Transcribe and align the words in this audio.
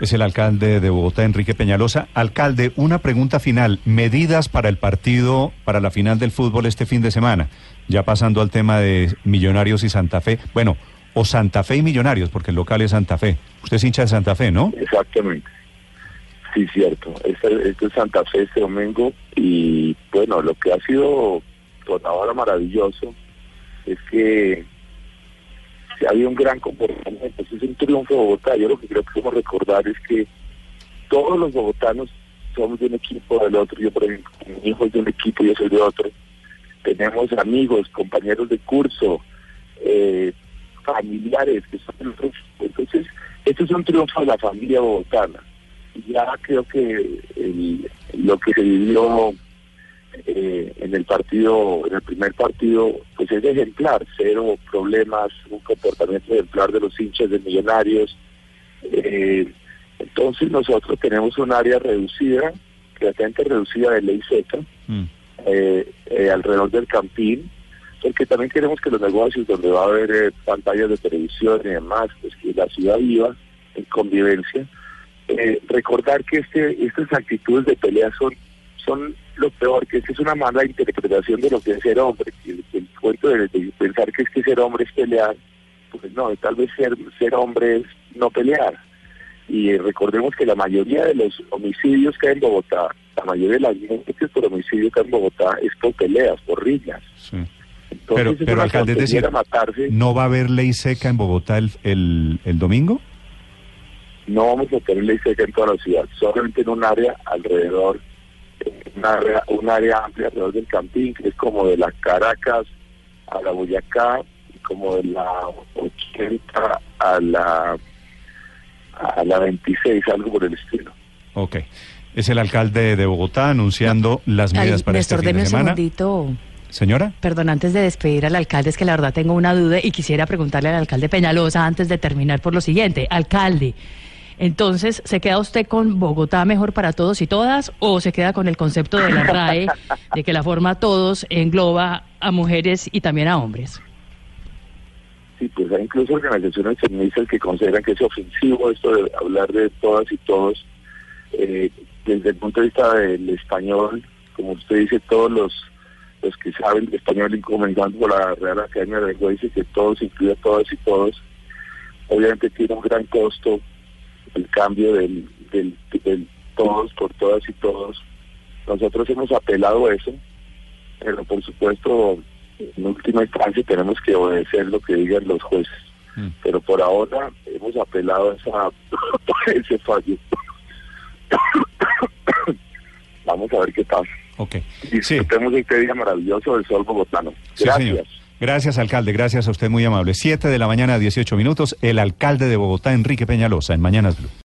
Es 0.00 0.12
el 0.12 0.22
alcalde 0.22 0.80
de 0.80 0.90
Bogotá, 0.90 1.24
Enrique 1.24 1.54
Peñalosa. 1.54 2.08
Alcalde, 2.14 2.72
una 2.76 2.98
pregunta 2.98 3.38
final. 3.38 3.80
Medidas 3.84 4.48
para 4.48 4.68
el 4.68 4.76
partido, 4.76 5.52
para 5.64 5.80
la 5.80 5.90
final 5.90 6.18
del 6.18 6.30
fútbol 6.30 6.66
este 6.66 6.84
fin 6.84 7.00
de 7.00 7.10
semana. 7.10 7.48
Ya 7.88 8.02
pasando 8.02 8.40
al 8.40 8.50
tema 8.50 8.80
de 8.80 9.14
Millonarios 9.24 9.84
y 9.84 9.88
Santa 9.88 10.20
Fe. 10.20 10.38
Bueno, 10.52 10.76
o 11.14 11.24
Santa 11.24 11.62
Fe 11.62 11.76
y 11.76 11.82
Millonarios, 11.82 12.28
porque 12.28 12.50
el 12.50 12.56
local 12.56 12.82
es 12.82 12.90
Santa 12.90 13.18
Fe. 13.18 13.38
Usted 13.62 13.76
es 13.76 13.84
hincha 13.84 14.02
de 14.02 14.08
Santa 14.08 14.34
Fe, 14.34 14.50
¿no? 14.50 14.72
Exactamente. 14.76 15.48
Sí, 16.54 16.66
cierto. 16.72 17.14
Este, 17.24 17.68
este 17.68 17.86
es 17.86 17.92
Santa 17.92 18.24
Fe 18.24 18.42
este 18.42 18.60
domingo 18.60 19.12
y 19.36 19.96
bueno, 20.12 20.42
lo 20.42 20.54
que 20.54 20.72
ha 20.72 20.78
sido 20.86 21.40
por 21.86 22.00
ahora 22.04 22.34
maravilloso 22.34 23.14
es 23.86 23.98
que 24.10 24.64
había 26.08 26.28
un 26.28 26.34
gran 26.34 26.60
comportamiento, 26.60 27.42
es 27.42 27.62
un 27.62 27.74
triunfo 27.74 28.14
de 28.14 28.20
Bogotá. 28.20 28.56
Yo 28.56 28.68
lo 28.68 28.78
que 28.78 28.88
creo 28.88 29.02
que 29.02 29.12
podemos 29.12 29.34
recordar 29.34 29.86
es 29.86 29.96
que 30.08 30.26
todos 31.08 31.38
los 31.38 31.52
bogotanos 31.52 32.10
somos 32.54 32.78
de 32.80 32.86
un 32.86 32.94
equipo 32.94 33.38
del 33.44 33.56
otro. 33.56 33.80
Yo, 33.80 33.90
por 33.90 34.04
ejemplo, 34.04 34.30
mi 34.46 34.70
hijo 34.70 34.84
es 34.84 34.92
de 34.92 35.00
un 35.00 35.08
equipo 35.08 35.44
y 35.44 35.48
yo 35.48 35.54
soy 35.54 35.68
de 35.68 35.80
otro. 35.80 36.10
Tenemos 36.82 37.32
amigos, 37.32 37.88
compañeros 37.90 38.48
de 38.48 38.58
curso, 38.58 39.20
eh, 39.80 40.32
familiares 40.82 41.64
que 41.70 41.78
son 41.78 41.94
de 41.98 42.08
otros. 42.08 42.32
Entonces, 42.60 43.06
esto 43.44 43.64
es 43.64 43.70
un 43.70 43.84
triunfo 43.84 44.20
de 44.20 44.26
la 44.26 44.38
familia 44.38 44.80
bogotana. 44.80 45.40
Ya 46.08 46.26
creo 46.42 46.64
que 46.64 47.20
lo 48.14 48.38
que 48.38 48.52
se 48.52 48.62
vivió 48.62 49.34
eh, 50.26 50.72
en 50.76 50.94
el 50.94 51.04
partido, 51.04 51.82
en 51.86 51.94
el 51.94 52.02
primer 52.02 52.34
partido, 52.34 52.92
pues 53.16 53.30
es 53.32 53.44
ejemplar, 53.44 54.06
cero 54.16 54.56
problemas, 54.70 55.30
un 55.50 55.58
comportamiento 55.60 56.32
ejemplar 56.32 56.70
de 56.72 56.80
los 56.80 56.98
hinchas 56.98 57.30
de 57.30 57.38
Millonarios. 57.40 58.16
Eh, 58.82 59.52
entonces 59.98 60.50
nosotros 60.50 60.98
tenemos 61.00 61.36
un 61.38 61.52
área 61.52 61.78
reducida, 61.78 62.52
creativamente 62.94 63.44
reducida 63.44 63.90
de 63.92 64.02
ley 64.02 64.20
seca, 64.28 64.58
mm. 64.86 65.04
eh, 65.46 66.30
alrededor 66.32 66.70
del 66.70 66.86
campín, 66.86 67.50
porque 68.00 68.26
también 68.26 68.50
queremos 68.50 68.80
que 68.80 68.90
los 68.90 69.00
negocios 69.00 69.46
donde 69.46 69.70
va 69.70 69.82
a 69.82 69.88
haber 69.88 70.32
pantallas 70.44 70.90
de 70.90 70.96
televisión 70.98 71.60
y 71.64 71.68
demás, 71.68 72.08
pues 72.20 72.36
que 72.36 72.52
la 72.52 72.66
ciudad 72.68 72.98
viva 72.98 73.34
en 73.74 73.84
convivencia. 73.84 74.66
recordar 75.68 76.22
que 76.24 76.38
este, 76.38 76.84
estas 76.84 77.12
actitudes 77.12 77.66
de 77.66 77.76
pelea 77.76 78.10
son 78.18 78.34
son 78.84 79.14
lo 79.36 79.50
peor, 79.50 79.86
que 79.86 79.98
es 79.98 80.18
una 80.18 80.34
mala 80.34 80.64
interpretación 80.64 81.40
de 81.40 81.50
lo 81.50 81.60
que 81.60 81.72
es 81.72 81.80
ser 81.80 81.98
hombre. 81.98 82.32
El, 82.46 82.64
el 82.72 82.88
cuento 83.00 83.28
de, 83.28 83.48
pensar 83.78 84.12
que 84.12 84.22
es 84.22 84.30
que 84.30 84.42
ser 84.42 84.60
hombre 84.60 84.84
es 84.84 84.92
pelear, 84.92 85.36
pues 85.90 86.12
no, 86.12 86.34
tal 86.36 86.54
vez 86.54 86.70
ser, 86.76 86.96
ser 87.18 87.34
hombre 87.34 87.76
es 87.76 87.84
no 88.14 88.30
pelear. 88.30 88.74
Y 89.48 89.76
recordemos 89.76 90.34
que 90.36 90.46
la 90.46 90.54
mayoría 90.54 91.04
de 91.04 91.14
los 91.14 91.42
homicidios 91.50 92.16
que 92.18 92.28
hay 92.28 92.34
en 92.34 92.40
Bogotá, 92.40 92.88
la 93.16 93.24
mayoría 93.24 93.54
de 93.54 93.60
las 93.60 93.76
muertes 93.76 94.30
por 94.30 94.46
homicidio 94.46 94.90
que 94.90 95.00
hay 95.00 95.06
en 95.06 95.10
Bogotá 95.10 95.58
es 95.62 95.72
por 95.80 95.92
peleas, 95.94 96.40
por 96.42 96.64
riñas. 96.64 97.02
pero, 98.08 98.34
pero 98.36 98.62
alcalde, 98.62 98.94
decir, 98.94 99.28
¿no 99.90 100.14
va 100.14 100.22
a 100.22 100.26
haber 100.26 100.48
ley 100.48 100.72
seca 100.72 101.08
en 101.08 101.16
Bogotá 101.16 101.58
el, 101.58 101.70
el, 101.82 102.40
el 102.44 102.58
domingo? 102.58 103.00
No 104.26 104.46
vamos 104.46 104.72
a 104.72 104.80
tener 104.80 105.04
ley 105.04 105.18
seca 105.18 105.44
en 105.44 105.52
toda 105.52 105.74
la 105.74 105.82
ciudad, 105.82 106.08
solamente 106.18 106.62
en 106.62 106.70
un 106.70 106.82
área 106.82 107.14
alrededor 107.26 108.00
un 108.96 109.70
área 109.70 109.98
amplia 110.04 110.26
alrededor 110.28 110.52
del 110.52 110.66
Campín, 110.66 111.14
que 111.14 111.28
es 111.28 111.34
como 111.34 111.66
de 111.66 111.76
las 111.76 111.92
Caracas 112.00 112.66
a 113.28 113.40
la 113.40 113.50
Boyacá, 113.50 114.20
como 114.62 114.96
de 114.96 115.04
la 115.04 115.48
80 115.74 116.80
a 116.98 117.20
la, 117.20 117.76
a 118.94 119.24
la 119.24 119.38
26, 119.38 120.02
algo 120.12 120.32
por 120.32 120.44
el 120.44 120.54
estilo. 120.54 120.92
Ok. 121.34 121.56
Es 122.14 122.28
el 122.28 122.38
alcalde 122.38 122.96
de 122.96 123.06
Bogotá 123.06 123.50
anunciando 123.50 124.22
las 124.24 124.54
medidas 124.54 124.82
para 124.82 124.98
este 124.98 125.18
fin 125.18 125.36
de 125.36 125.46
semana. 125.46 125.74
Señora. 126.70 127.12
Perdón, 127.20 127.50
antes 127.50 127.72
de 127.72 127.80
despedir 127.80 128.26
al 128.26 128.34
alcalde, 128.34 128.70
es 128.70 128.76
que 128.76 128.84
la 128.84 128.92
verdad 128.92 129.12
tengo 129.12 129.34
una 129.34 129.54
duda 129.54 129.78
y 129.80 129.92
quisiera 129.92 130.26
preguntarle 130.26 130.70
al 130.70 130.74
alcalde 130.74 131.08
Peñalosa 131.08 131.64
antes 131.64 131.88
de 131.88 131.98
terminar 131.98 132.40
por 132.40 132.52
lo 132.52 132.60
siguiente. 132.60 133.06
Alcalde, 133.10 133.74
entonces, 134.38 135.02
¿se 135.04 135.20
queda 135.20 135.38
usted 135.38 135.66
con 135.66 136.00
Bogotá 136.00 136.44
mejor 136.44 136.72
para 136.72 136.92
todos 136.92 137.22
y 137.22 137.26
todas 137.26 137.72
o 137.78 138.00
se 138.00 138.12
queda 138.12 138.32
con 138.32 138.48
el 138.48 138.56
concepto 138.56 138.98
de 138.98 139.10
la 139.10 139.22
RAE, 139.24 139.66
de 140.14 140.24
que 140.24 140.32
la 140.32 140.42
forma 140.42 140.74
todos 140.74 141.26
engloba 141.30 142.04
a 142.20 142.32
mujeres 142.32 142.88
y 142.90 143.00
también 143.00 143.28
a 143.28 143.38
hombres? 143.38 143.80
Sí, 145.38 145.48
pues 145.54 145.70
hay 145.72 145.84
incluso 145.84 146.14
organizaciones 146.14 146.78
feministas 146.80 147.28
que 147.28 147.38
consideran 147.38 147.82
que 147.82 147.92
es 147.92 148.00
ofensivo 148.00 148.70
esto 148.70 148.94
de 148.94 149.12
hablar 149.20 149.52
de 149.52 149.70
todas 149.80 150.10
y 150.10 150.16
todos. 150.18 150.64
Eh, 151.32 151.70
desde 152.04 152.30
el 152.30 152.36
punto 152.36 152.60
de 152.60 152.66
vista 152.66 152.94
del 152.94 153.28
español, 153.30 154.04
como 154.34 154.52
usted 154.52 154.76
dice, 154.76 155.00
todos 155.08 155.30
los 155.30 155.64
los 156.22 156.36
que 156.38 156.52
saben 156.52 156.88
español, 156.90 157.38
comenzando 157.42 157.98
por 157.98 158.10
la 158.10 158.34
Real 158.36 158.60
Academia 158.60 158.98
de 159.00 159.08
Lengua, 159.08 159.32
dice 159.32 159.50
que 159.50 159.62
todos 159.64 160.00
incluye 160.00 160.34
todas 160.36 160.72
y 160.72 160.76
todos. 160.78 161.22
Obviamente 162.08 162.48
tiene 162.50 162.74
un 162.74 162.80
gran 162.80 163.04
costo 163.04 163.60
el 164.34 164.48
cambio 164.50 164.94
del, 164.94 165.28
del, 165.52 166.28
todos 166.56 166.92
por 166.94 167.12
todas 167.14 167.42
y 167.48 167.52
todos. 167.54 168.02
Nosotros 168.66 169.08
hemos 169.10 169.30
apelado 169.32 169.86
a 169.86 169.94
eso, 169.94 170.14
pero 171.00 171.24
por 171.24 171.42
supuesto, 171.42 172.18
en 172.58 172.86
última 172.86 173.22
instancia 173.22 173.62
tenemos 173.64 174.00
que 174.00 174.14
obedecer 174.14 174.66
lo 174.66 174.80
que 174.80 174.94
digan 174.94 175.26
los 175.28 175.42
jueces. 175.42 175.72
Mm. 176.16 176.28
Pero 176.42 176.60
por 176.60 176.80
ahora 176.80 177.30
hemos 177.46 177.76
apelado 177.76 178.30
a, 178.30 178.34
esa, 178.34 178.70
ese 179.52 179.78
fallo. 179.78 180.16
Vamos 183.24 183.52
a 183.52 183.60
ver 183.60 183.72
qué 183.72 183.84
pasa. 183.84 184.10
Ok. 184.36 184.56
Disfrutemos 184.90 185.52
sí. 185.52 185.58
este 185.60 185.80
día 185.80 185.94
maravilloso 185.94 186.56
del 186.56 186.66
sol 186.66 186.84
bogotano. 186.84 187.32
Gracias. 187.58 188.23
Gracias, 188.40 188.78
alcalde. 188.78 189.12
Gracias 189.12 189.48
a 189.48 189.50
usted, 189.50 189.70
muy 189.70 189.84
amable. 189.84 190.14
Siete 190.14 190.48
de 190.48 190.58
la 190.58 190.66
mañana, 190.66 190.98
18 190.98 191.36
minutos. 191.36 191.76
El 191.82 191.98
alcalde 191.98 192.48
de 192.48 192.56
Bogotá, 192.56 192.92
Enrique 192.92 193.26
Peñalosa, 193.26 193.74
en 193.74 193.80
Mañanas 193.80 194.18
Blue. 194.18 194.28